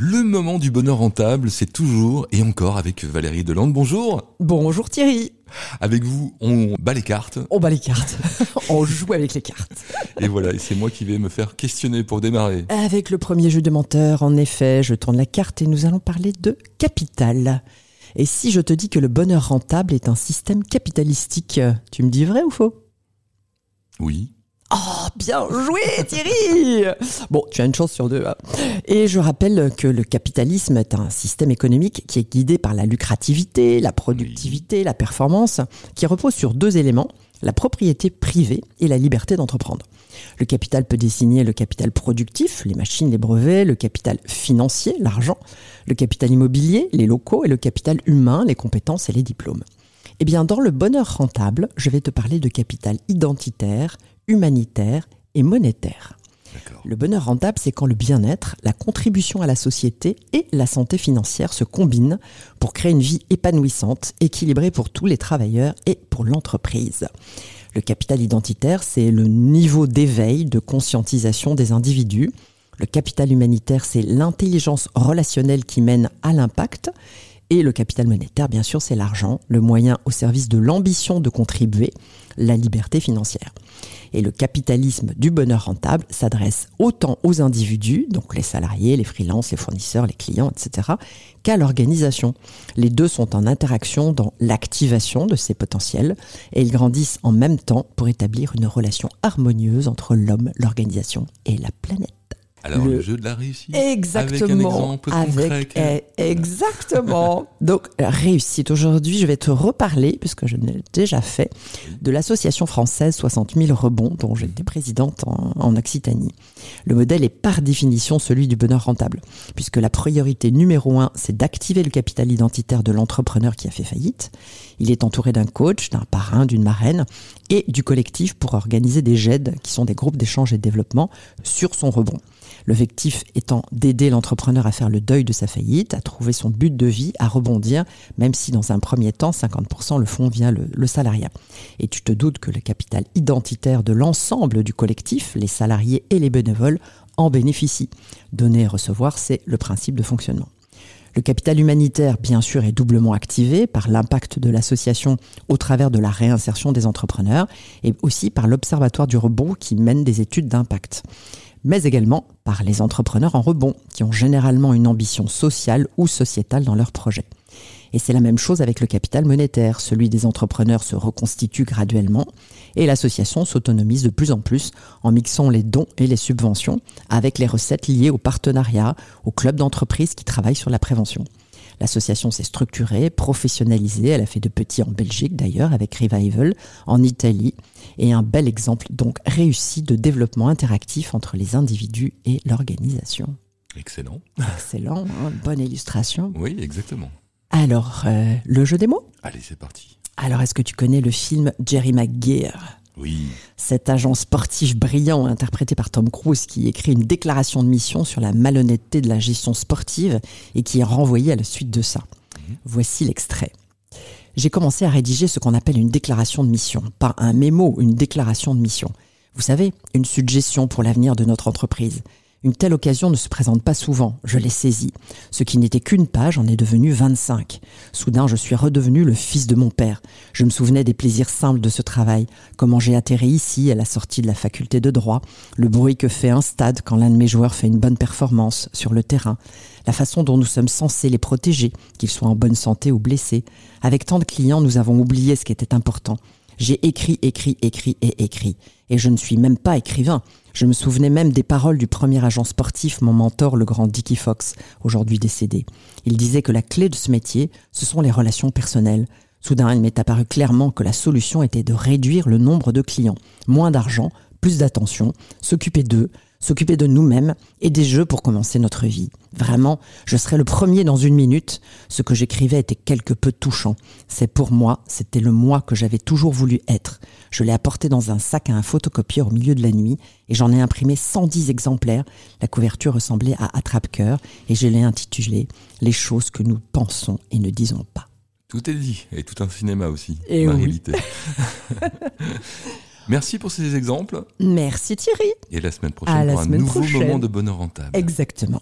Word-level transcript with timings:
Le 0.00 0.22
moment 0.22 0.60
du 0.60 0.70
bonheur 0.70 0.98
rentable, 0.98 1.50
c'est 1.50 1.72
toujours 1.72 2.28
et 2.30 2.40
encore 2.40 2.78
avec 2.78 3.02
Valérie 3.02 3.42
Delande. 3.42 3.72
Bonjour. 3.72 4.32
Bonjour 4.38 4.88
Thierry. 4.88 5.32
Avec 5.80 6.04
vous, 6.04 6.36
on 6.40 6.76
bat 6.78 6.94
les 6.94 7.02
cartes. 7.02 7.40
On 7.50 7.58
bat 7.58 7.68
les 7.68 7.80
cartes. 7.80 8.16
on 8.70 8.84
joue 8.84 9.12
avec 9.12 9.34
les 9.34 9.42
cartes. 9.42 9.84
Et 10.20 10.28
voilà, 10.28 10.52
et 10.52 10.58
c'est 10.58 10.76
moi 10.76 10.88
qui 10.88 11.04
vais 11.04 11.18
me 11.18 11.28
faire 11.28 11.56
questionner 11.56 12.04
pour 12.04 12.20
démarrer. 12.20 12.64
Avec 12.68 13.10
le 13.10 13.18
premier 13.18 13.50
jeu 13.50 13.60
de 13.60 13.70
menteur, 13.70 14.22
en 14.22 14.36
effet, 14.36 14.84
je 14.84 14.94
tourne 14.94 15.16
la 15.16 15.26
carte 15.26 15.62
et 15.62 15.66
nous 15.66 15.84
allons 15.84 15.98
parler 15.98 16.30
de 16.30 16.56
capital. 16.78 17.64
Et 18.14 18.24
si 18.24 18.52
je 18.52 18.60
te 18.60 18.72
dis 18.72 18.90
que 18.90 19.00
le 19.00 19.08
bonheur 19.08 19.48
rentable 19.48 19.94
est 19.94 20.08
un 20.08 20.14
système 20.14 20.62
capitalistique, 20.62 21.60
tu 21.90 22.04
me 22.04 22.10
dis 22.10 22.24
vrai 22.24 22.44
ou 22.44 22.50
faux? 22.50 22.84
Oui. 23.98 24.37
Oh, 24.70 25.08
bien 25.16 25.46
joué 25.48 25.80
Thierry 26.06 26.84
Bon, 27.30 27.42
tu 27.50 27.62
as 27.62 27.64
une 27.64 27.74
chance 27.74 27.90
sur 27.90 28.10
deux. 28.10 28.24
Hein. 28.26 28.34
Et 28.84 29.08
je 29.08 29.18
rappelle 29.18 29.72
que 29.74 29.88
le 29.88 30.04
capitalisme 30.04 30.76
est 30.76 30.94
un 30.94 31.08
système 31.08 31.50
économique 31.50 32.04
qui 32.06 32.18
est 32.18 32.30
guidé 32.30 32.58
par 32.58 32.74
la 32.74 32.84
lucrativité, 32.84 33.80
la 33.80 33.92
productivité, 33.92 34.84
la 34.84 34.92
performance, 34.92 35.62
qui 35.94 36.04
repose 36.04 36.34
sur 36.34 36.52
deux 36.52 36.76
éléments, 36.76 37.08
la 37.40 37.54
propriété 37.54 38.10
privée 38.10 38.62
et 38.80 38.88
la 38.88 38.98
liberté 38.98 39.36
d'entreprendre. 39.36 39.86
Le 40.38 40.44
capital 40.44 40.84
peut 40.84 40.98
désigner 40.98 41.44
le 41.44 41.54
capital 41.54 41.90
productif, 41.90 42.62
les 42.66 42.74
machines, 42.74 43.10
les 43.10 43.18
brevets, 43.18 43.64
le 43.64 43.74
capital 43.74 44.18
financier, 44.26 44.96
l'argent, 45.00 45.38
le 45.86 45.94
capital 45.94 46.30
immobilier, 46.30 46.90
les 46.92 47.06
locaux 47.06 47.44
et 47.44 47.48
le 47.48 47.56
capital 47.56 47.98
humain, 48.04 48.44
les 48.46 48.54
compétences 48.54 49.08
et 49.08 49.12
les 49.12 49.22
diplômes. 49.22 49.62
Eh 50.20 50.24
bien, 50.24 50.44
dans 50.44 50.58
le 50.58 50.72
bonheur 50.72 51.16
rentable, 51.16 51.68
je 51.76 51.90
vais 51.90 52.00
te 52.00 52.10
parler 52.10 52.40
de 52.40 52.48
capital 52.48 52.96
identitaire, 53.08 53.96
humanitaire 54.26 55.08
et 55.34 55.44
monétaire. 55.44 56.18
Le 56.84 56.96
bonheur 56.96 57.26
rentable, 57.26 57.58
c'est 57.60 57.70
quand 57.70 57.86
le 57.86 57.94
bien-être, 57.94 58.56
la 58.64 58.72
contribution 58.72 59.42
à 59.42 59.46
la 59.46 59.54
société 59.54 60.16
et 60.32 60.46
la 60.52 60.66
santé 60.66 60.98
financière 60.98 61.52
se 61.52 61.62
combinent 61.62 62.18
pour 62.58 62.72
créer 62.72 62.90
une 62.92 63.00
vie 63.00 63.20
épanouissante, 63.30 64.14
équilibrée 64.20 64.72
pour 64.72 64.90
tous 64.90 65.06
les 65.06 65.18
travailleurs 65.18 65.74
et 65.86 65.96
pour 66.10 66.24
l'entreprise. 66.24 67.06
Le 67.76 67.80
capital 67.80 68.20
identitaire, 68.20 68.82
c'est 68.82 69.12
le 69.12 69.24
niveau 69.24 69.86
d'éveil, 69.86 70.46
de 70.46 70.58
conscientisation 70.58 71.54
des 71.54 71.70
individus. 71.70 72.32
Le 72.78 72.86
capital 72.86 73.30
humanitaire, 73.30 73.84
c'est 73.84 74.02
l'intelligence 74.02 74.88
relationnelle 74.94 75.64
qui 75.64 75.80
mène 75.80 76.10
à 76.22 76.32
l'impact. 76.32 76.90
Et 77.50 77.62
le 77.62 77.72
capital 77.72 78.06
monétaire, 78.06 78.48
bien 78.48 78.62
sûr, 78.62 78.82
c'est 78.82 78.94
l'argent, 78.94 79.40
le 79.48 79.62
moyen 79.62 79.98
au 80.04 80.10
service 80.10 80.50
de 80.50 80.58
l'ambition 80.58 81.18
de 81.18 81.30
contribuer, 81.30 81.92
la 82.36 82.56
liberté 82.56 83.00
financière. 83.00 83.54
Et 84.12 84.20
le 84.20 84.30
capitalisme 84.30 85.12
du 85.16 85.30
bonheur 85.30 85.64
rentable 85.64 86.04
s'adresse 86.10 86.68
autant 86.78 87.18
aux 87.22 87.40
individus, 87.40 88.06
donc 88.10 88.34
les 88.34 88.42
salariés, 88.42 88.96
les 88.96 89.04
freelances, 89.04 89.50
les 89.50 89.56
fournisseurs, 89.56 90.06
les 90.06 90.14
clients, 90.14 90.50
etc., 90.50 90.92
qu'à 91.42 91.56
l'organisation. 91.56 92.34
Les 92.76 92.90
deux 92.90 93.08
sont 93.08 93.34
en 93.34 93.46
interaction 93.46 94.12
dans 94.12 94.34
l'activation 94.40 95.26
de 95.26 95.36
ces 95.36 95.54
potentiels 95.54 96.16
et 96.52 96.60
ils 96.60 96.72
grandissent 96.72 97.18
en 97.22 97.32
même 97.32 97.58
temps 97.58 97.86
pour 97.96 98.08
établir 98.08 98.52
une 98.56 98.66
relation 98.66 99.08
harmonieuse 99.22 99.88
entre 99.88 100.14
l'homme, 100.14 100.52
l'organisation 100.56 101.26
et 101.46 101.56
la 101.56 101.70
planète. 101.82 102.17
Alors 102.64 102.84
le, 102.84 103.00
jeu 103.00 103.16
de 103.16 103.24
la 103.24 103.34
réussite. 103.34 103.74
Exactement. 103.74 104.28
Avec 104.28 104.42
un 104.42 104.58
exemple 104.58 105.10
concret. 105.10 106.06
exactement. 106.16 107.46
Donc 107.60 107.88
réussite. 107.98 108.70
Aujourd'hui, 108.70 109.18
je 109.18 109.26
vais 109.26 109.36
te 109.36 109.50
reparler, 109.50 110.16
puisque 110.20 110.46
je 110.46 110.56
l'ai 110.56 110.82
déjà 110.92 111.20
fait, 111.20 111.50
de 112.02 112.10
l'association 112.10 112.66
française 112.66 113.14
60 113.16 113.54
000 113.56 113.74
rebonds, 113.74 114.14
dont 114.18 114.34
j'étais 114.34 114.64
présidente 114.64 115.24
en, 115.26 115.52
en 115.56 115.76
Occitanie. 115.76 116.32
Le 116.84 116.94
modèle 116.94 117.24
est 117.24 117.28
par 117.28 117.62
définition 117.62 118.18
celui 118.18 118.48
du 118.48 118.56
bonheur 118.56 118.84
rentable, 118.84 119.20
puisque 119.54 119.76
la 119.76 119.90
priorité 119.90 120.50
numéro 120.50 120.98
un, 121.00 121.10
c'est 121.14 121.36
d'activer 121.36 121.82
le 121.82 121.90
capital 121.90 122.30
identitaire 122.30 122.82
de 122.82 122.92
l'entrepreneur 122.92 123.56
qui 123.56 123.68
a 123.68 123.70
fait 123.70 123.84
faillite. 123.84 124.30
Il 124.78 124.90
est 124.90 125.04
entouré 125.04 125.32
d'un 125.32 125.44
coach, 125.44 125.90
d'un 125.90 126.04
parrain, 126.10 126.46
d'une 126.46 126.62
marraine 126.62 127.04
et 127.50 127.64
du 127.68 127.82
collectif 127.82 128.34
pour 128.34 128.54
organiser 128.54 129.02
des 129.02 129.16
GED, 129.16 129.56
qui 129.62 129.72
sont 129.72 129.84
des 129.84 129.94
groupes 129.94 130.16
d'échange 130.16 130.52
et 130.52 130.56
de 130.56 130.62
développement, 130.62 131.10
sur 131.42 131.74
son 131.74 131.90
rebond. 131.90 132.18
L'objectif 132.66 133.24
étant 133.34 133.62
d'aider 133.72 134.10
l'entrepreneur 134.10 134.66
à 134.66 134.72
faire 134.72 134.88
le 134.88 135.00
deuil 135.00 135.24
de 135.24 135.32
sa 135.32 135.46
faillite, 135.46 135.94
à 135.94 136.00
trouver 136.00 136.32
son 136.32 136.50
but 136.50 136.76
de 136.76 136.86
vie, 136.86 137.12
à 137.18 137.28
rebondir, 137.28 137.84
même 138.18 138.34
si 138.34 138.52
dans 138.52 138.72
un 138.72 138.78
premier 138.78 139.12
temps, 139.12 139.30
50% 139.30 139.98
le 139.98 140.06
font 140.06 140.28
via 140.28 140.50
le, 140.50 140.68
le 140.72 140.86
salariat. 140.86 141.30
Et 141.78 141.88
tu 141.88 142.02
te 142.02 142.12
doutes 142.12 142.38
que 142.38 142.50
le 142.50 142.60
capital 142.60 143.04
identitaire 143.14 143.82
de 143.82 143.92
l'ensemble 143.92 144.62
du 144.62 144.74
collectif, 144.74 145.34
les 145.34 145.46
salariés 145.46 146.04
et 146.10 146.18
les 146.18 146.30
bénévoles, 146.30 146.78
en 147.16 147.30
bénéficient. 147.30 147.90
Donner 148.32 148.62
et 148.62 148.66
recevoir, 148.66 149.18
c'est 149.18 149.40
le 149.44 149.58
principe 149.58 149.96
de 149.96 150.02
fonctionnement. 150.02 150.48
Le 151.18 151.22
capital 151.22 151.58
humanitaire, 151.58 152.16
bien 152.22 152.40
sûr, 152.40 152.64
est 152.64 152.72
doublement 152.72 153.12
activé 153.12 153.66
par 153.66 153.88
l'impact 153.88 154.38
de 154.38 154.50
l'association 154.50 155.16
au 155.48 155.56
travers 155.56 155.90
de 155.90 155.98
la 155.98 156.10
réinsertion 156.10 156.70
des 156.70 156.86
entrepreneurs 156.86 157.48
et 157.82 157.94
aussi 158.02 158.30
par 158.30 158.46
l'Observatoire 158.46 159.08
du 159.08 159.16
rebond 159.16 159.54
qui 159.58 159.74
mène 159.74 160.04
des 160.04 160.20
études 160.20 160.46
d'impact 160.46 161.02
mais 161.64 161.82
également 161.82 162.26
par 162.44 162.62
les 162.62 162.82
entrepreneurs 162.82 163.34
en 163.34 163.40
rebond, 163.40 163.74
qui 163.92 164.04
ont 164.04 164.12
généralement 164.12 164.74
une 164.74 164.86
ambition 164.86 165.26
sociale 165.26 165.86
ou 165.96 166.06
sociétale 166.06 166.64
dans 166.64 166.74
leur 166.74 166.92
projet. 166.92 167.24
Et 167.92 167.98
c'est 167.98 168.12
la 168.12 168.20
même 168.20 168.38
chose 168.38 168.60
avec 168.60 168.80
le 168.80 168.86
capital 168.86 169.24
monétaire. 169.24 169.80
Celui 169.80 170.08
des 170.08 170.26
entrepreneurs 170.26 170.82
se 170.82 170.96
reconstitue 170.96 171.64
graduellement 171.64 172.26
et 172.76 172.86
l'association 172.86 173.44
s'autonomise 173.44 174.02
de 174.02 174.10
plus 174.10 174.30
en 174.30 174.40
plus 174.40 174.72
en 175.02 175.12
mixant 175.12 175.50
les 175.50 175.62
dons 175.62 175.86
et 175.96 176.06
les 176.06 176.16
subventions 176.16 176.80
avec 177.08 177.38
les 177.38 177.46
recettes 177.46 177.88
liées 177.88 178.10
au 178.10 178.18
partenariat, 178.18 178.94
aux 179.24 179.30
clubs 179.30 179.56
d'entreprise 179.56 180.14
qui 180.14 180.24
travaillent 180.24 180.54
sur 180.54 180.70
la 180.70 180.78
prévention. 180.78 181.24
L'association 181.80 182.30
s'est 182.30 182.42
structurée, 182.42 183.08
professionnalisée, 183.08 184.08
elle 184.08 184.20
a 184.20 184.26
fait 184.26 184.40
de 184.40 184.48
petits 184.48 184.82
en 184.82 184.90
Belgique 184.90 185.36
d'ailleurs 185.36 185.72
avec 185.72 185.94
Revival, 185.94 186.54
en 186.86 187.02
Italie, 187.02 187.54
et 187.98 188.12
un 188.12 188.22
bel 188.22 188.48
exemple 188.48 188.86
donc 188.90 189.18
réussi 189.26 189.82
de 189.82 189.96
développement 189.96 190.48
interactif 190.48 191.14
entre 191.14 191.36
les 191.36 191.56
individus 191.56 192.14
et 192.24 192.40
l'organisation. 192.46 193.36
Excellent. 193.76 194.20
Excellent, 194.54 195.04
hein, 195.06 195.32
bonne 195.44 195.60
illustration. 195.60 196.32
Oui, 196.36 196.56
exactement. 196.58 197.10
Alors, 197.50 198.04
euh, 198.06 198.34
le 198.44 198.64
jeu 198.64 198.78
des 198.78 198.86
mots? 198.86 199.08
Allez, 199.22 199.40
c'est 199.42 199.58
parti. 199.58 199.98
Alors, 200.16 200.40
est-ce 200.40 200.54
que 200.54 200.62
tu 200.62 200.74
connais 200.74 201.00
le 201.00 201.10
film 201.10 201.52
Jerry 201.64 201.92
McGear 201.92 202.78
oui. 202.98 203.28
Cet 203.56 203.88
agent 203.88 204.14
sportif 204.14 204.76
brillant 204.76 205.26
interprété 205.26 205.74
par 205.74 205.88
Tom 205.88 206.10
Cruise 206.10 206.46
qui 206.46 206.66
écrit 206.66 206.92
une 206.92 207.04
déclaration 207.04 207.62
de 207.62 207.68
mission 207.68 208.04
sur 208.04 208.20
la 208.20 208.32
malhonnêteté 208.32 209.00
de 209.00 209.08
la 209.08 209.20
gestion 209.20 209.54
sportive 209.54 210.20
et 210.54 210.64
qui 210.64 210.80
est 210.80 210.84
renvoyé 210.84 211.32
à 211.32 211.36
la 211.36 211.44
suite 211.44 211.70
de 211.70 211.82
ça. 211.82 212.00
Mhm. 212.48 212.56
Voici 212.64 213.04
l'extrait. 213.04 213.52
J'ai 214.38 214.50
commencé 214.50 214.84
à 214.84 214.88
rédiger 214.88 215.26
ce 215.26 215.40
qu'on 215.40 215.52
appelle 215.52 215.78
une 215.78 215.88
déclaration 215.88 216.44
de 216.44 216.48
mission, 216.48 216.84
pas 217.00 217.12
un 217.18 217.32
mémo, 217.32 217.74
une 217.80 217.96
déclaration 217.96 218.54
de 218.54 218.60
mission. 218.60 218.92
Vous 219.34 219.42
savez, 219.42 219.72
une 219.94 220.04
suggestion 220.04 220.68
pour 220.68 220.84
l'avenir 220.84 221.16
de 221.16 221.24
notre 221.24 221.48
entreprise. 221.48 222.02
Une 222.44 222.54
telle 222.54 222.72
occasion 222.72 223.10
ne 223.10 223.16
se 223.16 223.28
présente 223.28 223.64
pas 223.64 223.74
souvent, 223.74 224.16
je 224.22 224.38
l'ai 224.38 224.48
saisie. 224.48 224.92
Ce 225.32 225.42
qui 225.42 225.58
n'était 225.58 225.80
qu'une 225.80 226.06
page 226.06 226.38
en 226.38 226.46
est 226.46 226.54
devenu 226.54 226.92
25. 226.92 227.58
Soudain, 227.92 228.28
je 228.28 228.36
suis 228.36 228.54
redevenu 228.54 229.02
le 229.02 229.12
fils 229.12 229.48
de 229.48 229.56
mon 229.56 229.70
père. 229.70 230.00
Je 230.32 230.44
me 230.44 230.50
souvenais 230.50 230.84
des 230.84 230.94
plaisirs 230.94 231.30
simples 231.30 231.58
de 231.58 231.68
ce 231.68 231.82
travail, 231.82 232.28
comment 232.56 232.78
j'ai 232.78 232.94
atterri 232.94 233.26
ici 233.26 233.72
à 233.72 233.74
la 233.74 233.84
sortie 233.84 234.22
de 234.22 234.28
la 234.28 234.34
faculté 234.34 234.80
de 234.80 234.92
droit, 234.92 235.20
le 235.56 235.66
bruit 235.66 235.96
que 235.96 236.06
fait 236.06 236.30
un 236.30 236.40
stade 236.40 236.82
quand 236.84 236.94
l'un 236.94 237.10
de 237.10 237.16
mes 237.16 237.26
joueurs 237.26 237.56
fait 237.56 237.66
une 237.66 237.80
bonne 237.80 237.98
performance 237.98 238.68
sur 238.72 238.92
le 238.92 239.02
terrain, 239.02 239.36
la 239.88 239.92
façon 239.92 240.22
dont 240.22 240.36
nous 240.36 240.44
sommes 240.44 240.68
censés 240.68 241.08
les 241.08 241.18
protéger, 241.18 241.72
qu'ils 241.98 242.08
soient 242.08 242.28
en 242.28 242.36
bonne 242.36 242.54
santé 242.54 242.92
ou 242.92 243.00
blessés. 243.00 243.44
Avec 243.82 244.06
tant 244.06 244.20
de 244.20 244.24
clients, 244.24 244.60
nous 244.60 244.78
avons 244.78 245.00
oublié 245.00 245.34
ce 245.34 245.44
qui 245.44 245.50
était 245.50 245.74
important. 245.74 246.18
J'ai 246.58 246.84
écrit, 246.86 247.18
écrit, 247.22 247.56
écrit 247.62 247.96
et 248.02 248.22
écrit. 248.22 248.56
Et 248.90 248.98
je 248.98 249.08
ne 249.08 249.16
suis 249.16 249.36
même 249.36 249.56
pas 249.56 249.76
écrivain. 249.76 250.22
Je 250.52 250.66
me 250.66 250.72
souvenais 250.72 251.10
même 251.10 251.32
des 251.32 251.44
paroles 251.44 251.78
du 251.78 251.86
premier 251.86 252.24
agent 252.24 252.42
sportif, 252.42 253.00
mon 253.00 253.12
mentor, 253.12 253.56
le 253.56 253.64
grand 253.64 253.86
Dickie 253.86 254.16
Fox, 254.16 254.54
aujourd'hui 254.82 255.20
décédé. 255.20 255.66
Il 256.04 256.16
disait 256.16 256.42
que 256.42 256.50
la 256.50 256.62
clé 256.62 256.88
de 256.88 256.96
ce 256.96 257.12
métier, 257.12 257.50
ce 257.70 257.86
sont 257.86 258.00
les 258.00 258.10
relations 258.10 258.50
personnelles. 258.50 259.06
Soudain, 259.40 259.72
il 259.72 259.80
m'est 259.80 260.00
apparu 260.00 260.24
clairement 260.24 260.72
que 260.72 260.82
la 260.82 260.92
solution 260.92 261.44
était 261.44 261.62
de 261.62 261.74
réduire 261.74 262.28
le 262.28 262.38
nombre 262.38 262.72
de 262.72 262.82
clients. 262.82 263.14
Moins 263.46 263.70
d'argent, 263.70 264.10
plus 264.40 264.58
d'attention, 264.58 265.12
s'occuper 265.40 265.84
d'eux, 265.84 266.10
s'occuper 266.40 266.76
de 266.76 266.86
nous-mêmes 266.86 267.34
et 267.60 267.70
des 267.70 267.84
jeux 267.84 268.04
pour 268.04 268.22
commencer 268.22 268.58
notre 268.58 268.86
vie. 268.86 269.10
Vraiment, 269.36 269.80
je 270.06 270.16
serais 270.16 270.36
le 270.36 270.44
premier 270.44 270.84
dans 270.84 270.96
une 270.96 271.14
minute. 271.14 271.60
Ce 271.88 272.02
que 272.02 272.14
j'écrivais 272.14 272.60
était 272.60 272.74
quelque 272.74 273.14
peu 273.14 273.32
touchant. 273.32 273.76
C'est 274.06 274.26
pour 274.32 274.52
moi, 274.52 274.82
c'était 274.86 275.20
le 275.20 275.32
moi 275.32 275.60
que 275.60 275.74
j'avais 275.74 275.98
toujours 275.98 276.32
voulu 276.32 276.60
être. 276.68 277.00
Je 277.30 277.44
l'ai 277.44 277.52
apporté 277.52 277.88
dans 277.88 278.10
un 278.10 278.18
sac 278.18 278.50
à 278.50 278.54
un 278.54 278.62
photocopieur 278.62 279.28
au 279.28 279.30
milieu 279.30 279.54
de 279.54 279.62
la 279.62 279.72
nuit 279.72 279.98
et 280.28 280.34
j'en 280.34 280.52
ai 280.52 280.60
imprimé 280.60 280.96
110 280.96 281.50
exemplaires. 281.50 282.04
La 282.40 282.48
couverture 282.48 282.94
ressemblait 282.94 283.34
à 283.38 283.56
Attrape-cœur 283.56 284.18
et 284.48 284.54
je 284.54 284.68
l'ai 284.68 284.82
intitulé 284.82 285.48
Les 285.80 285.92
choses 285.92 286.30
que 286.30 286.42
nous 286.42 286.58
pensons 286.72 287.18
et 287.30 287.38
ne 287.38 287.50
disons 287.50 287.84
pas. 287.94 288.08
Tout 288.48 288.70
est 288.70 288.74
dit, 288.74 289.06
et 289.12 289.24
tout 289.24 289.42
un 289.42 289.48
cinéma 289.50 289.88
aussi, 289.88 290.18
et 290.26 290.46
la 290.46 290.52
oui. 290.52 290.56
réalité. 290.56 290.92
Merci 293.08 293.38
pour 293.38 293.50
ces 293.50 293.74
exemples. 293.74 294.24
Merci 294.38 294.96
Thierry. 294.96 295.32
Et 295.50 295.60
la 295.60 295.70
semaine 295.72 295.92
prochaine 295.92 296.28
À 296.28 296.32
pour 296.32 296.40
un 296.40 296.46
nouveau 296.46 296.80
prochaine. 296.80 297.00
moment 297.00 297.18
de 297.18 297.26
bonheur 297.26 297.56
rentable. 297.56 297.90
Exactement. 297.94 298.60